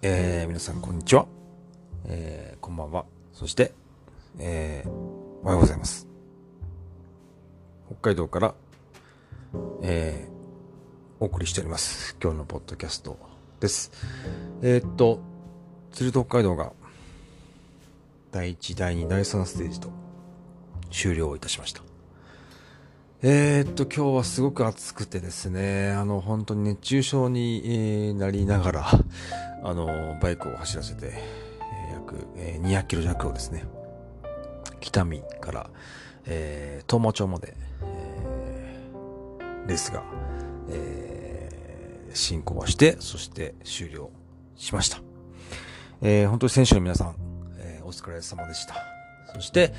[0.00, 1.26] えー、皆さんこんにちは。
[2.06, 3.04] えー、こんばんは。
[3.32, 3.72] そして、
[4.38, 6.06] えー、おはようございます。
[7.86, 8.54] 北海道から、
[9.82, 10.28] え、
[11.18, 12.16] お送りしております。
[12.22, 13.18] 今日のポッドキャスト
[13.58, 13.90] です。
[14.62, 15.18] え、っと、
[15.90, 16.72] 鶴と北海道が、
[18.30, 19.90] 第1、第2、第3ステージと
[20.92, 21.87] 終了いたしました。
[23.20, 28.90] えー、っと、今日はすごく暑くてですね、あの、本当に熱中症に、なりながら、
[29.64, 31.14] あの、バイクを走らせて、
[31.92, 33.64] 約、え、200キロ弱をですね、
[34.78, 35.70] 北見から、
[36.26, 40.04] えー、東馬町まで、えー、レースが、
[40.70, 44.12] えー、進行はして、そして終了
[44.54, 45.00] しました。
[46.02, 47.16] えー、本当に選手の皆さん、
[47.58, 48.97] えー、お疲れ様でした。
[49.34, 49.72] そして、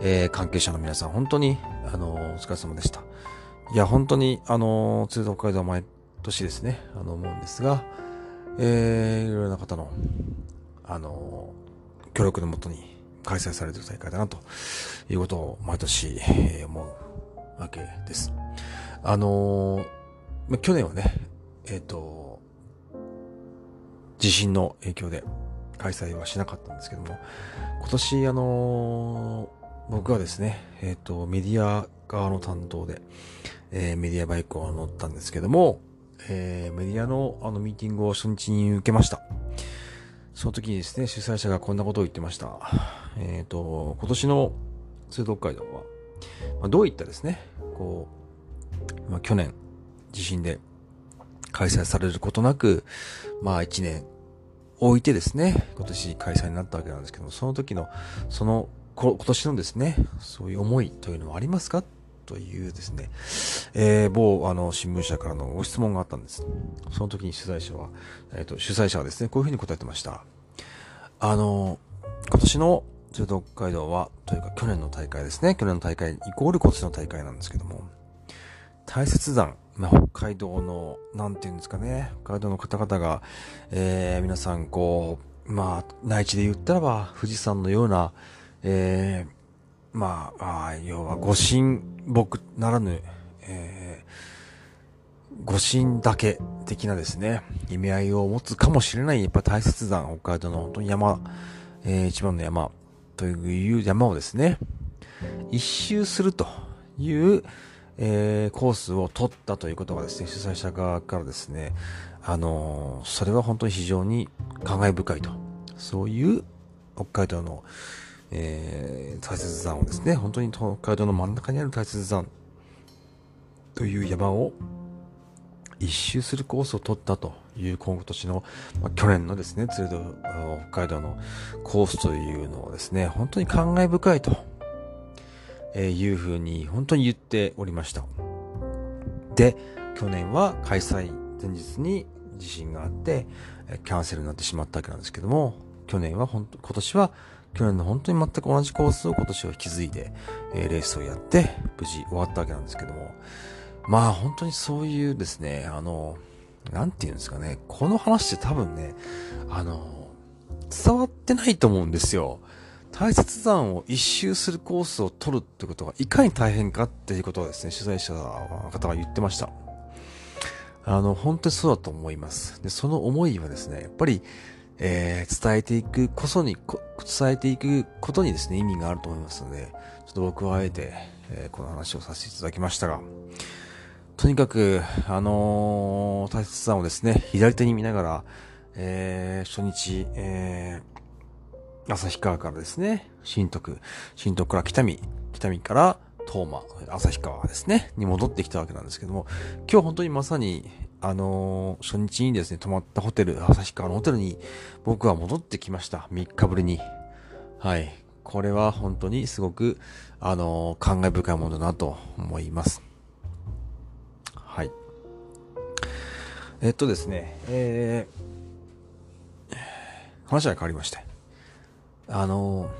[0.00, 1.58] えー、関係者の皆さん、本当に、
[1.92, 3.02] あのー、お疲れ様でした。
[3.72, 5.84] いや、本当に、あのー、鶴北海道は毎
[6.22, 7.82] 年ですね、あの、思うんですが、
[8.58, 9.90] えー、いろいろな方の、
[10.84, 11.52] あの、
[12.14, 14.38] 協力のもとに開催されている大会だな、と
[15.08, 16.84] いうことを毎年、えー、思
[17.58, 18.32] うわけです。
[19.02, 21.04] あのー、去年はね、
[21.66, 22.40] えっ、と、
[24.18, 25.24] 地震の影響で
[25.78, 27.18] 開催はしなかったんですけども、
[27.80, 29.48] 今年、あの
[29.90, 33.00] 僕はですね、えっ、ー、と、メディア側の担当で、
[33.70, 35.80] えー、メディアバイクを乗ったんですけども、
[36.28, 39.20] えー、メディアのあのミーティングを初日に受けました。
[40.34, 42.58] その時にですね、主催者がこんなことを言ってました。
[43.18, 44.52] えっ、と、今年の
[45.10, 45.82] 通北海道は、
[46.60, 47.40] まあ、どういったですね、
[47.76, 48.08] こ
[49.08, 49.54] う、まあ、去年、
[50.12, 50.58] 地震で
[51.52, 52.84] 開催されることなく、
[53.42, 54.04] まあ一年
[54.80, 57.88] 置いてですね、今年開催になったわけなんですけども、その時の、
[58.28, 61.84] その、今年のですね、そういう思いというのはありますか？
[62.26, 63.10] というですね、
[63.74, 66.44] えー、某、あの、新聞社からのご質問があったんです。
[66.90, 67.88] その時に取材者は、
[68.34, 70.24] えっ、ー、と、主催者はですね、こういうふうに答えてました。
[71.20, 71.78] あの、
[72.28, 77.84] 今年の中東北海道は、というか去年の大会ですね、去年の大会イコール今年の大会なんですけども、
[78.86, 83.22] 大雪山、北海道の、なんていうんですかね、北海道の方々が、
[83.70, 88.12] えー、皆さんこう、まあ、内地で言ったらば、富士山のような、
[88.62, 93.00] えー、まあ、あ要は、御神木ならぬ、
[93.42, 101.20] えー、御神だけ的なですね、意味合いを持つかもしれない、やっぱ大雪山、北海道の本当に山、
[101.84, 102.70] えー、一番の山
[103.16, 104.58] という山をですね、
[105.50, 106.46] 一周すると
[106.98, 107.44] いう、
[107.98, 111.72] えー、コースを取ったということがですね、主催者側からですね、
[112.24, 114.28] あのー、それは本当に非常に
[114.64, 115.30] 感慨深いと。
[115.76, 116.42] そういう
[116.94, 117.62] 北海道の、
[118.30, 122.26] えー、大雪山をですね、本当に北海道の真ん中にある大雪山
[123.74, 124.52] という山を
[125.78, 128.42] 一周するコースを取ったという今年の、
[128.80, 129.96] まあ、去年のですね、鶴戸
[130.70, 131.18] 北海道の
[131.62, 134.55] コースというのをですね、本当に感慨深いと。
[135.78, 138.02] えいうふうに本当に言っておりました。
[139.34, 139.56] で、
[139.94, 142.06] 去年は開催前日に
[142.38, 143.26] 地震があって、
[143.84, 145.54] キャンセルになってしまったわけなんですけども、
[145.86, 147.10] 去年は本当、今年は
[147.52, 150.12] 去年の本当に全く同じコースを今年は引き継いで、
[150.54, 153.14] え、レースをやって、無事終わったわけなんですけども、
[153.86, 156.16] まあ本当にそういうですね、あの、
[156.72, 158.94] なんて言うんですかね、この話って多分ね、
[159.50, 160.08] あの、
[160.70, 162.40] 伝わってないと思うんですよ。
[162.98, 169.50] 大雪山を一周するコースを取るってことがいかに大変かっていうことをですね、取材者の方が言ってました。
[170.86, 172.62] あの、本当にそうだと思います。
[172.62, 174.22] で、その思いはですね、やっぱり、
[174.78, 176.56] えー、伝えていくこそに、
[177.18, 179.68] 伝えていくことにですね、意味があると思いますので、
[180.06, 180.94] ちょっと僕はあえて、
[181.30, 183.00] えー、この話をさせていただきましたが、
[184.16, 188.24] とにかく、あのー、大切山をですね、左手に見ながら、
[188.74, 190.95] えー、初日、えー、
[191.88, 193.78] 旭川からですね、新徳、
[194.16, 195.00] 新徳から北見、
[195.32, 199.26] 北見から東馬、旭川ですね、に戻ってきたわけなんですけども、
[199.70, 200.68] 今日本当にまさに、
[201.00, 204.38] あのー、初日にですね、泊まったホテル、旭川のホテルに
[204.84, 206.08] 僕は戻ってきました。
[206.12, 206.80] 3日ぶりに。
[207.58, 207.92] はい。
[208.24, 209.78] これは本当にすごく、
[210.18, 212.82] あのー、感慨深いものだなと思います。
[214.34, 214.70] はい。
[216.60, 219.56] えっとですね、えー、
[220.24, 221.15] 話は変わりまして。
[222.08, 222.70] あの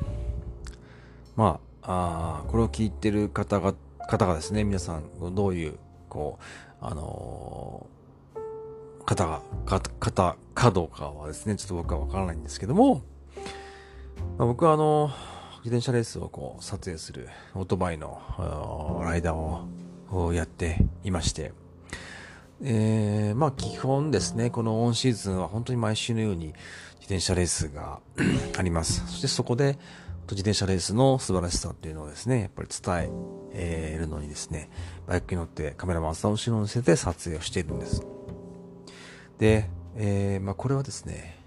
[1.34, 3.74] まあ、あこれを聞いてる方が、
[4.08, 5.78] 方がですね、皆さん、どういう、
[6.08, 6.44] こう、
[6.80, 9.42] あのー、方が、
[10.00, 13.02] 方、かどうかはですね、ちょっと僕はわからないんですけども、
[14.38, 15.10] まあ、僕はあの、
[15.64, 18.20] 自転車レースをこう、撮影するオートバイの、
[19.04, 21.52] ライダーをやっていまして、
[22.62, 26.54] えー、まあ基本ですね、このオンシーズンは本当に毎週のように
[27.06, 28.00] 自転車レースが
[28.58, 29.06] あります。
[29.06, 29.78] そしてそこで
[30.32, 33.10] 自転車レースの素晴らしさっていうのをですね、やっぱり伝
[33.52, 34.68] えるのにですね、
[35.06, 38.02] バイクに乗ってカメラマンさんを後ろに乗せて撮影をしているんです。
[39.38, 41.38] で、えー、まあこれはですね、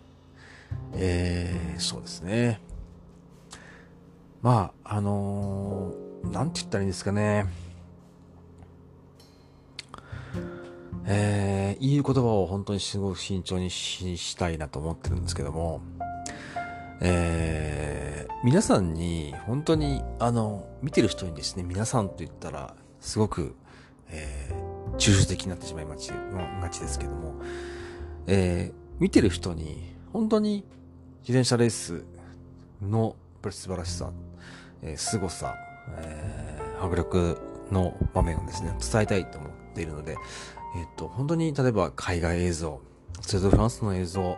[0.94, 2.62] えー、そうですね。
[4.42, 7.48] まあ、あのー、なんて言ったらいいんですかね。
[11.12, 15.82] えー、言う言葉を本当にすごく慎重にしたいなと思ってるんですけども、
[17.02, 23.56] えー、皆さんに、本当に、あの、見てる人にですね、皆さんと言ったら、すごく、
[24.10, 27.42] えー、抽象的になってしまいがち、がちですけども、
[28.28, 30.64] えー、見てる人に、本当に
[31.22, 32.04] 自転車レース
[32.84, 34.12] の、やっぱり素晴らしさ、
[34.84, 35.56] えー、凄さ、
[35.98, 37.42] えー、迫力
[37.72, 40.16] の場面をですね、伝えたいと思っているので、
[40.76, 42.82] えっ、と、本当に、例えば海外映像、
[43.22, 44.38] ツール・ド・フランスの映像、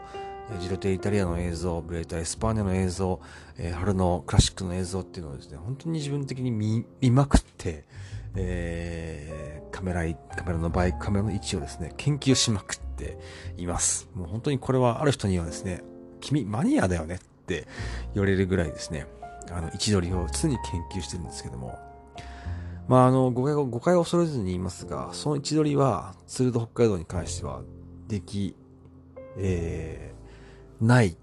[0.60, 3.22] ジロ・デ・イタリアの映像、ブエルタ・ア・エスパーニャの映像、
[3.58, 7.86] えー、春のクラシックの映像っていうのをですね、本当に自分的に見、見まくって、
[8.36, 10.02] えー、カメラ、
[10.36, 13.18] カメラのバイク、カメラの位置をですね、研究しまくって
[13.58, 14.10] います。
[14.14, 15.84] もう本当にこれはある人にはですね、
[16.20, 17.68] 君マニアだよねって
[18.14, 19.08] 言われるぐらいですね、
[19.52, 21.78] あの、位置取りを常に研究してるんですけども、
[22.88, 27.62] まあ、あの、誤解を、誤解を恐れずに言いますが、その位置取りは、ツールド北海道に関しては、
[28.08, 28.56] でき、
[29.38, 31.16] えー、ない。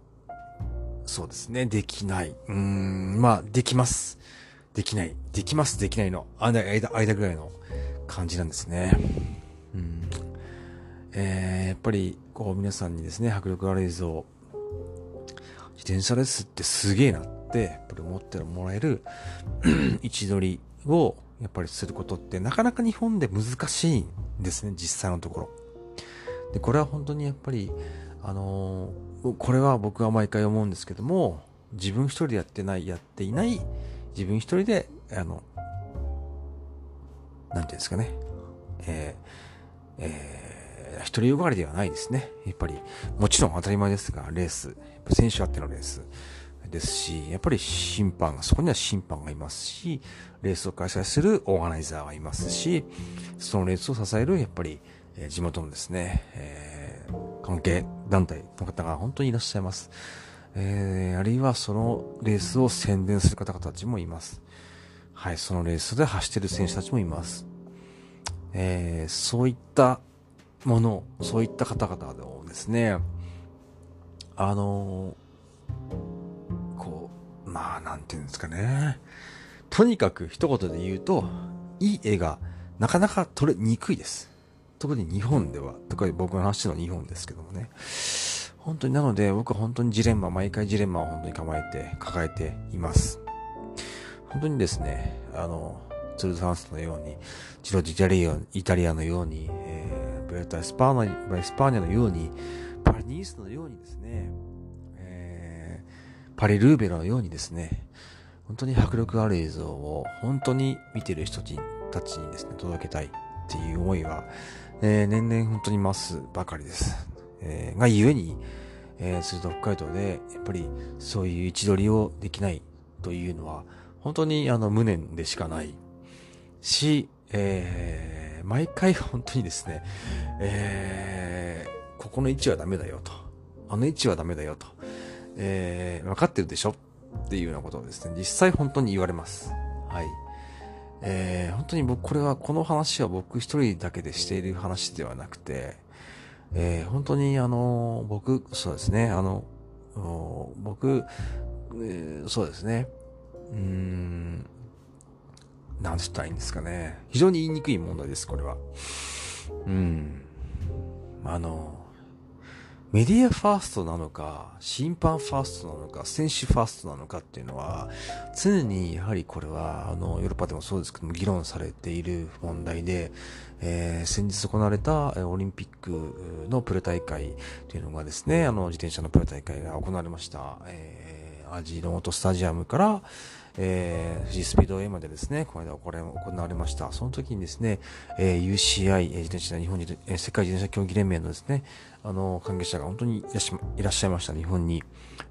[1.04, 1.66] そうですね。
[1.66, 2.34] できない。
[2.48, 4.18] うん、まあ、できます。
[4.74, 5.16] できない。
[5.32, 7.50] できます、できないの間、間、間ぐらいの
[8.06, 8.96] 感じなんですね。
[9.74, 10.08] うん。
[11.12, 14.24] えー、やっぱり、こう、皆さんにですね、迫力ある映像、
[15.78, 19.02] 自転車レースってすげえなって、やっぱり思ってもらえる
[20.02, 24.08] 位置取りを、やっぱりすることってなかなか日本で難しいん
[24.40, 25.50] ですね、実際のところ。
[26.52, 27.70] で、これは本当にやっぱり、
[28.22, 31.42] あのーこれは僕は毎回思うんですけども、
[31.72, 33.60] 自分一人でやってない、やっていない、
[34.16, 35.42] 自分一人で、あの、
[37.50, 38.10] なんていうんですかね、
[38.86, 42.30] えー、えー、一人よがりではないですね。
[42.46, 42.74] やっぱり、
[43.18, 44.76] もちろん当たり前ですが、レース、
[45.10, 46.02] 選手あってのレース
[46.68, 50.00] ですし、やっぱり審判が、そこには審判がいますし、
[50.42, 52.84] レースを開催するオーガナイザーがいますし、
[53.38, 54.80] そのレースを支える、やっぱり、
[55.16, 56.88] え、地元のですね、えー
[57.48, 59.90] 関係団体の方が本当にいらっしゃいます。
[60.54, 64.42] えー、あるいはそのレースを宣伝する方々たちもいます。
[65.14, 67.46] はい、そのレースで走ってる選手たちもいます。
[68.52, 70.00] えー、そういった
[70.66, 72.98] もの、そういった方々をですね、
[74.36, 75.14] あのー、
[77.48, 78.98] まあ、なんていうんですかね。
[79.70, 81.24] とにかく一言で言うと、
[81.80, 82.38] いい絵が
[82.78, 84.30] なかなか撮れにくいです。
[84.78, 87.70] 特に日本では、特に僕の話の日本ですけどもね。
[88.58, 93.20] 本当になので僕は本当にジレンマ、毎回ジレンマを本当に構えて、抱えています。
[94.28, 95.80] 本当にですね、あの、
[96.16, 97.16] ツールサンスのように、
[97.62, 102.30] ジロディタリア、イタリアのように、えー、ベルタ・エスパー、ニャのように、
[102.84, 104.30] パリニースのようにですね、
[106.38, 107.84] パリ・ルーベラのようにですね、
[108.46, 111.42] 本当に迫力ある映像を本当に見てる人
[111.90, 113.10] たちにですね、届けたいっ
[113.50, 114.24] ていう思いは、
[114.80, 117.08] えー、年々本当に増すばかりです。
[117.40, 118.36] えー、がゆえに、
[119.00, 120.64] えー、すると北海道で、やっぱり
[121.00, 122.62] そういう位置取りをできない
[123.02, 123.64] というのは、
[123.98, 125.74] 本当にあの無念でしかない
[126.60, 129.82] し、えー、毎回本当にですね、
[130.40, 133.10] えー、ここの位置はダメだよと。
[133.70, 134.68] あの位置はダメだよと。
[135.38, 136.74] えー、分かってるでしょ？
[137.26, 139.50] っていうようなことをですね、実際本当に言われます。
[139.88, 140.06] はい。
[141.00, 145.76] えー、本当に僕、これは、この話は僕一人だけでしている話ではなくて、
[146.54, 149.44] えー、本当にあの、僕、そうですね、あの、
[150.56, 151.04] 僕、
[151.74, 152.88] えー、そうですね、
[153.52, 154.46] うーん、
[155.80, 156.98] なんて言ったらいいんですかね。
[157.10, 158.56] 非常に言いにくい問題です、これは。
[159.66, 160.22] うん。
[161.24, 161.77] あの、
[162.90, 167.90] メディアファーストなのか、審判ファーストなのか、選手ファーストなのかっていうのは、
[168.34, 173.12] 常にやはりこれは、あの、ヨーロッパでもそうですけども、議論されている問題で、
[173.60, 177.34] えー、先日行われたオリンピックのプロ大会
[177.68, 180.56] というのがですね、あの、自転車のプロ大会が行われました。
[180.66, 183.02] えー、アジロートスタジアムから、
[183.60, 186.92] えー、富士スピードウェイまでですね、この間これ行われました。
[186.92, 187.80] その時にですね、
[188.18, 191.64] えー、UCI、自転車、日本自、え、世界自転車競技連盟のですね、
[192.04, 194.84] あの、関係者が本当にいらっしゃいらっしゃいました、日本に。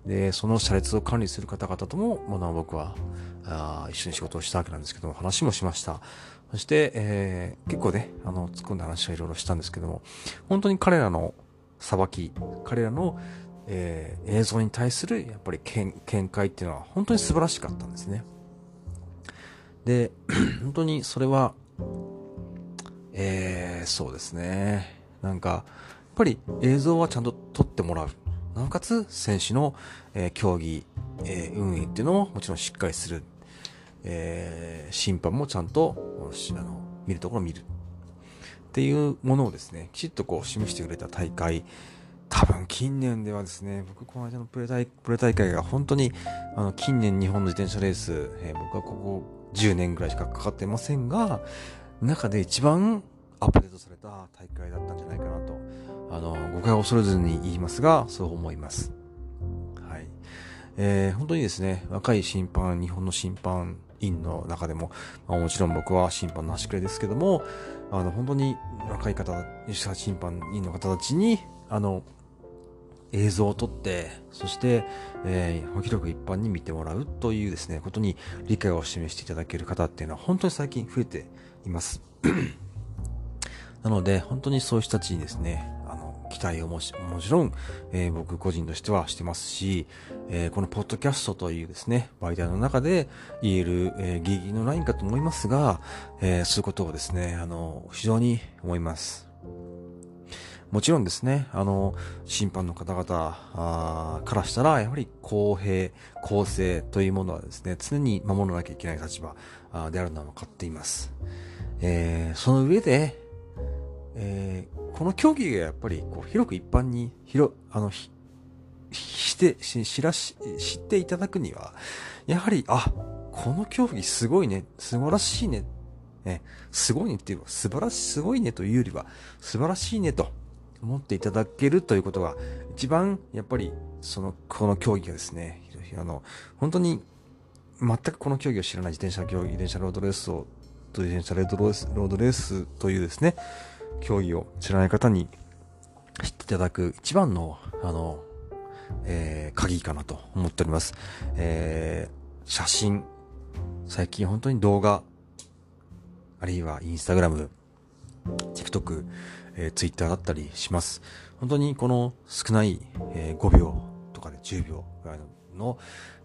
[0.05, 2.96] で、その車列を管理する方々とも、もう僕は、
[3.46, 6.01] あ一緒に仕事をしたわけなんですけども、話もしました。
[6.51, 10.01] そして、えー、結構ね、あの、突っ込んだ話はいろいろしたんですけども、
[10.50, 11.34] 本当に彼らの
[11.79, 12.31] 裁き、
[12.65, 13.19] 彼らの、
[13.67, 18.24] えー、映像に対するやっぱり見見解っていうのは本当に素晴らしかったんですね。
[19.86, 20.12] で、
[20.63, 21.53] 本当にそれは、
[23.13, 24.97] えー、そうですね。
[25.21, 25.63] なんか、やっ
[26.15, 28.09] ぱり映像はちゃんと撮ってもらう。
[28.55, 29.75] なおかつ、選手の、
[30.13, 30.86] えー、競技、
[31.25, 33.24] えー、運営っていうのももちろんしっかりする。
[34.03, 35.95] えー、審判もちゃんと、
[36.51, 37.62] あの、見るところを見る。
[37.62, 37.63] っ
[38.71, 41.63] ていうものをですね、きちっとこう示してくれた大会
[42.29, 46.12] 多分近年ではですね、僕この間のプレ大プレ大会が本当に
[46.55, 51.41] あの近年日本の自転車レース、えー、僕はここ10年ぐらいしかかかってませんが、
[52.01, 53.03] 中で一番
[53.39, 55.60] アップデートされた大会だったんじゃないかなと、
[56.12, 58.91] あの、誤解を恐れずに言いますが、そう思います。
[59.89, 60.07] はい。
[60.77, 64.91] えー、本当にですね、若い審判、日本の審判員の中でも、
[65.27, 67.43] まあ、もちろん僕は審判の端くれですけども、
[67.91, 68.55] あの、本当に
[68.89, 69.34] 若い方、
[69.72, 72.03] 審判員の方たちに、あの、
[73.11, 74.83] 映像を撮って、そして、
[75.25, 81.25] えー、広く一般に見てもらうというですね、ことに理解を示していただける方っていうのは本当に最近増えて
[81.65, 82.01] います。
[83.83, 87.53] なので、本当にそういう人たちにですね、あの、期待をもし、もちろん、
[87.93, 89.87] えー、僕個人としてはしてますし、
[90.29, 93.07] えー、このポッドキャストというですね、媒体の中で
[93.41, 95.79] 言える、えー、ギリギリのラインかと思いますが、
[96.21, 99.26] えー、そういうことをですね、あの、非常に思います。
[100.71, 101.95] もちろんですね、あの、
[102.25, 103.03] 審判の方々
[104.25, 105.91] からしたら、やはり公平、
[106.24, 109.36] 公正というものはですね、常に守らなきゃいけない立場
[109.91, 111.13] であるのは分かっています。
[111.79, 113.15] えー、その上で、
[114.15, 117.91] えー、この競技がやっぱりこう広く一般に広、あの、
[118.91, 121.74] して、し、知らし、知っていただくには、
[122.25, 122.91] やはり、あ、
[123.31, 125.63] この競技すごいね、素晴らしいね、
[126.25, 129.05] ね、すごいねっていう素晴らしい、すごいねというよりは、
[129.39, 130.31] 素晴らしいねと、
[130.81, 132.36] 思っていただけるということが、
[132.75, 135.62] 一番、やっぱり、その、この競技がですね、
[135.98, 136.24] あの、
[136.57, 137.01] 本当に、
[137.79, 140.48] 全くこの競技を知らない自転車競技、自転車ロードレースを、
[140.98, 143.36] 自転車レードロードレースというですね、
[144.01, 145.27] 競技を知らない方に
[146.24, 148.24] 知っていただく一番の、あの、
[149.05, 150.93] えー、鍵かなと思っております。
[151.36, 153.03] えー、写真、
[153.88, 155.03] 最近本当に動画、
[156.39, 157.50] あるいはインスタグラム、
[158.55, 159.03] TikTok、
[159.57, 161.01] えー、ツイッターだったりします。
[161.39, 162.79] 本当にこの少ない、
[163.13, 163.75] えー、5秒
[164.13, 165.19] とかで10秒ぐらい
[165.55, 165.77] の、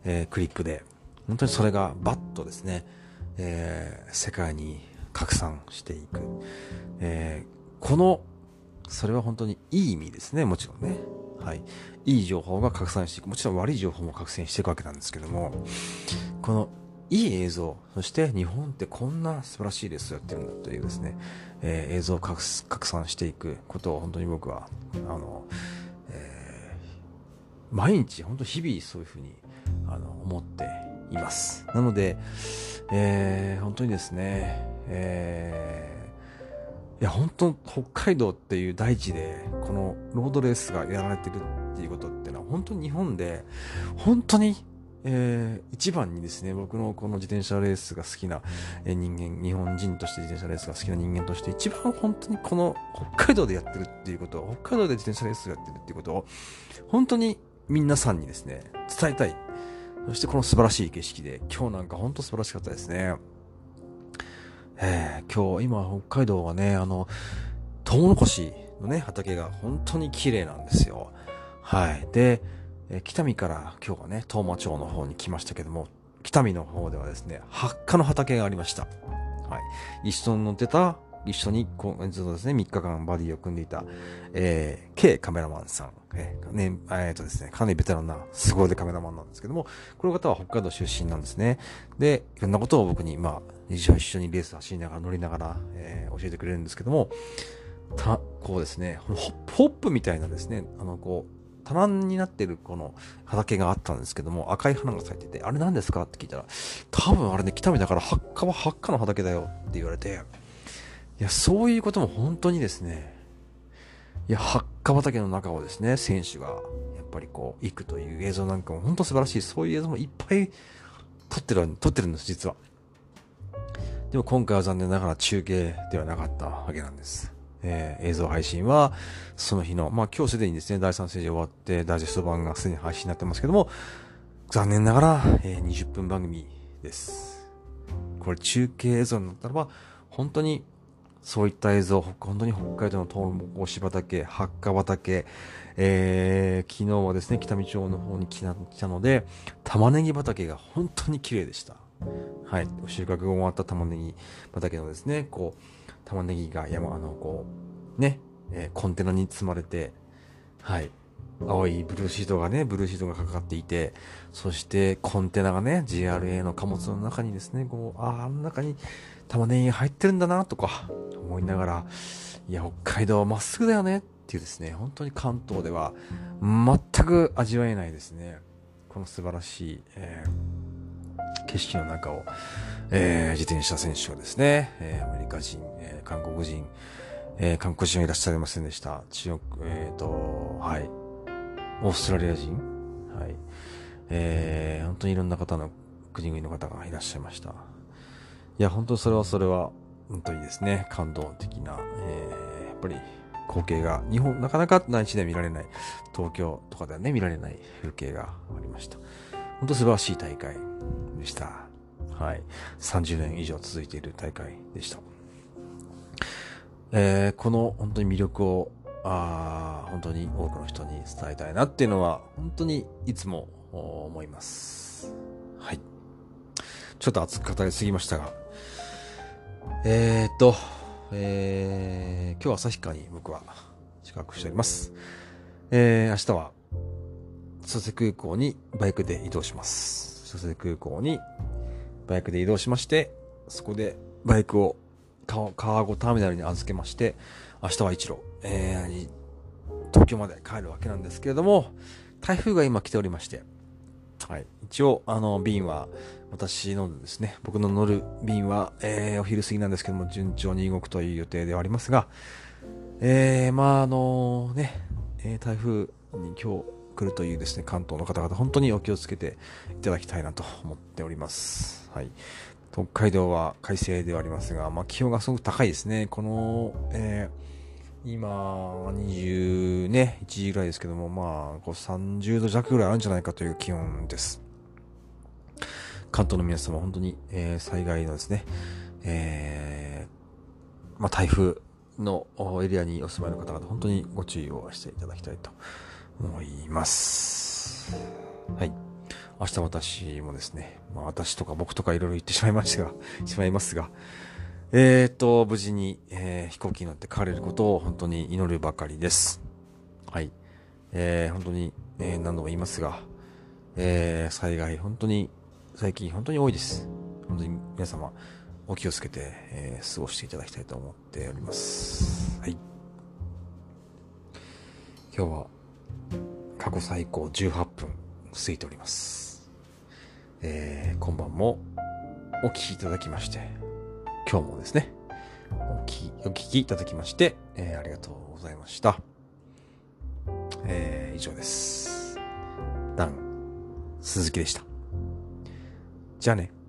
[0.05, 0.85] えー、クリップで、
[1.27, 2.87] 本当にそれがバッとですね、
[3.39, 4.81] えー、世界に
[5.13, 6.21] 拡散していく。
[7.01, 8.21] えー、この、
[8.89, 10.99] それは本当にいい意味ですね、もちろんね。
[11.41, 11.63] はい。
[12.05, 13.29] いい情報が拡散していく。
[13.29, 15.65] もちろん悪い情報も拡散していくわけなんですけども、
[16.41, 16.69] この
[17.11, 21.17] いい映像、そして日本ってこんな素晴らしいレースをやってるんだというですね、
[21.61, 25.45] えー、映像を拡散していくことを本当に僕は、あの、
[26.11, 29.35] えー、毎日、本当日々そういうふうに、
[29.89, 30.65] あの、思って
[31.11, 31.67] います。
[31.75, 32.17] なので、
[32.91, 41.37] えー、本当にですね、えー、いや、本当北海道っていう大地で、このロードレースがやられてる
[41.75, 43.45] っていうことってのは、本当に日本で、
[43.97, 44.57] 本当に
[45.05, 48.41] えー、一番にですね、僕のこの自転車レースが好きな、
[48.85, 52.77] え人間、日本人として自転車レースが好きな人間として、一番本当にこの
[53.17, 56.27] 北海道でやってるっていうことを、北海道で自転車レースをやってるっていうことを、
[56.89, 58.63] 本当に皆さんにですね、
[59.01, 59.37] 伝えたい。
[60.09, 63.15] そしてこの素晴らしい景色で、今日なんか本当素晴らしかったですね。
[64.77, 67.09] えー、今日、今北海道はね、あの、
[67.85, 71.13] トウモロコシのね、畑が本当に綺麗なんですよ。
[71.63, 72.09] はい。
[72.13, 72.43] で、
[72.93, 75.89] えー、北見から今日はね、東馬町の方に来ましたけども、
[76.23, 78.83] 北見の方ではですね、発火の畑がありました。
[78.83, 79.59] は
[80.05, 80.11] い。
[80.11, 83.85] 一緒に乗ってた、一緒にこう、ずっとですね、3日間バディを組んでいた、
[84.35, 91.59] えー、K カメラマンさん、えー、ね、えー、とですね、かなりベテランな、すごいでカメラマンなんですけども、この方は北海道出身なんですね。
[91.99, 97.09] で、いろんなことを僕に、まあ、一緒にレース走りながら、乗りながら、えー、教えてくれるんですけども、
[97.97, 98.99] た、こうですね、
[99.53, 106.45] ホップみたいなですね、あの、こう、棚になってるこの畑があったんですけども、赤い花が咲いてて、あれ何ですかって聞いたら、
[106.91, 110.23] 多分あれね、北見だから発火は発火の畑だよって言われて、
[111.21, 113.15] いや、そういうことも本当にですね、
[114.29, 116.53] いや、発火畑の中をですね、選手がや
[117.03, 120.51] っぱりこう、行くという映像なんかも本当素晴らしい、そういう映像もいっぱい
[121.29, 122.57] 撮ってる、撮ってるんです、実は。
[124.11, 127.33] でも今回は残念ながら中継ではなかったわけなんです。
[127.63, 128.93] えー、映像配信は、
[129.37, 133.69] その日の、まあ今日すでにですね、第3ステージ終わって、ダイジェスト版がすでに配信になってますけども、
[134.51, 136.47] 残念ながら、えー、20分番組
[136.83, 137.49] です。
[138.21, 139.69] これ中継映像になったらば、
[140.11, 140.65] 本当に
[141.23, 145.25] そういった映像、本当に北海道のトウモコシ畑、八花畑、
[145.77, 149.25] えー、昨日はですね、北見町の方に来たので、
[149.63, 151.77] 玉ねぎ畑が本当に綺麗でした。
[152.45, 152.69] はい。
[152.89, 154.15] 収穫が終わった玉ねぎ
[154.53, 155.63] 畑のですね、こう、
[156.05, 157.47] 玉ねぎが山、あの、こ
[157.99, 158.21] う、ね、
[158.53, 159.93] えー、コンテナに積まれて、
[160.61, 160.91] はい。
[161.49, 163.95] 青いブルーシートがね、ブルーシートがかかっていて、
[164.33, 168.77] そしてコンテナがね、JRA の貨物の中にですね、こう、ああ、の中に
[169.29, 171.85] 玉ねぎ入ってるんだな、とか思いながら、
[172.49, 175.93] いや、北海道はまっすぐだよねっていうですね、本当に関東では
[176.41, 178.39] 全く味わえないですね。
[178.89, 182.25] この素晴らしい、えー、景色の中を、
[182.95, 186.67] えー、自転車選手がですね、えー、アメリカ人、えー、韓国人、
[187.39, 189.03] えー、韓国人はいらっしゃいませんでした。
[189.11, 190.89] 中国、えっ、ー、と、はい。
[191.83, 192.53] オーストラリア人、
[193.19, 193.35] はい。
[194.11, 195.71] えー、本当にいろんな方の
[196.13, 197.49] 国々の方がいらっしゃいました。
[197.49, 197.53] い
[198.59, 199.71] や、本当それはそれは、
[200.11, 202.97] 本当にですね、感動的な、えー、やっぱり
[203.49, 205.67] 光景が、日本、なかなか内地では見られない、
[206.15, 208.99] 東京とかではね、見られない風景がありました。
[209.61, 210.57] 本当素晴らしい大会
[211.19, 211.72] でした。
[212.23, 212.43] はい。
[212.79, 214.99] 30年以上続いている大会でした。
[216.93, 218.71] えー、この本当に魅力を、
[219.05, 225.13] あ本当に多くの人に伝えたいなっていうのは、本当にいつも思います。
[225.59, 225.81] はい。
[227.01, 228.33] ちょっと熱く語りすぎましたが、
[229.85, 230.55] えー、っと、
[231.11, 233.43] えー、今日は旭川に僕は
[234.05, 234.93] 宿泊しております。
[235.73, 236.53] えー、明日は、
[237.63, 240.33] 佐世空港にバイクで移動します。
[240.33, 241.19] 佐世空港に
[242.07, 243.15] バイクで移動しまして、
[243.49, 244.77] そこでバイクを
[245.27, 247.15] 川越ターミナルに預けまして、
[247.63, 249.09] 明日は一路、えー、
[249.93, 251.73] 東京まで帰るわけなんですけれども、
[252.21, 253.43] 台風が今来ておりまして、
[254.29, 254.47] はい。
[254.65, 255.89] 一応、あの、便は、
[256.31, 262.07] 私のですね、僕の乗る便は、えー、お昼過ぎなんですけども、順調に動くという予定ではありますが、
[263.01, 264.73] えー、まあ、あのね、
[265.25, 269.37] えー、台風に今日来るというですね、関東の方々、本当にお気をつけて
[269.79, 271.91] いただきたいなと思っております。
[271.95, 272.11] はい。
[272.73, 276.07] 北海道は快晴ではありますが、まあ、気温がすごく高いですね。
[276.11, 284.41] この、えー、今、20ね、1時ぐらいですけども、まあ、こう30度弱ぐらいあるんじゃないかという気温です。
[286.11, 288.45] 関東の皆様、本当に、えー、災害のですね、
[289.03, 291.57] えー、まあ、台風
[291.99, 292.27] の
[292.63, 295.51] エリアにお住まいの方々、本当にご注意をしていただきたいと
[296.23, 297.95] 思います。
[298.59, 298.73] はい。
[299.41, 302.93] 明日私もですね、まあ私とか僕とかいろいろ言ってしまいましたが、
[303.27, 303.91] しまいますが、
[304.73, 309.43] えー、っと、無事に、えー、飛行機に乗って帰れることを本当に祈るばかりです。
[310.11, 310.31] はい。
[310.93, 313.01] えー、本当に、えー、何度も言いますが、
[313.77, 315.29] えー、災害本当に、
[315.75, 316.89] 最近本当に多いです。
[317.29, 318.13] 本当に皆様、
[318.67, 322.41] お気をつけて、えー、過ごしていただきたいと思っております。
[322.41, 322.57] はい。
[325.15, 325.47] 今日は、
[326.63, 327.89] 過去最高18分
[328.33, 329.51] 過ぎております。
[330.43, 331.59] えー、今晩も
[332.45, 333.51] お聴きいただきまして、
[334.31, 334.93] 今日もですね、
[335.51, 339.01] お聞き、お聞きいただきまして、えー、ありがとうございました。
[340.65, 342.17] えー、以上です。
[342.95, 343.17] ダン、
[344.01, 344.63] 鈴木でした。
[346.21, 346.62] じゃあね。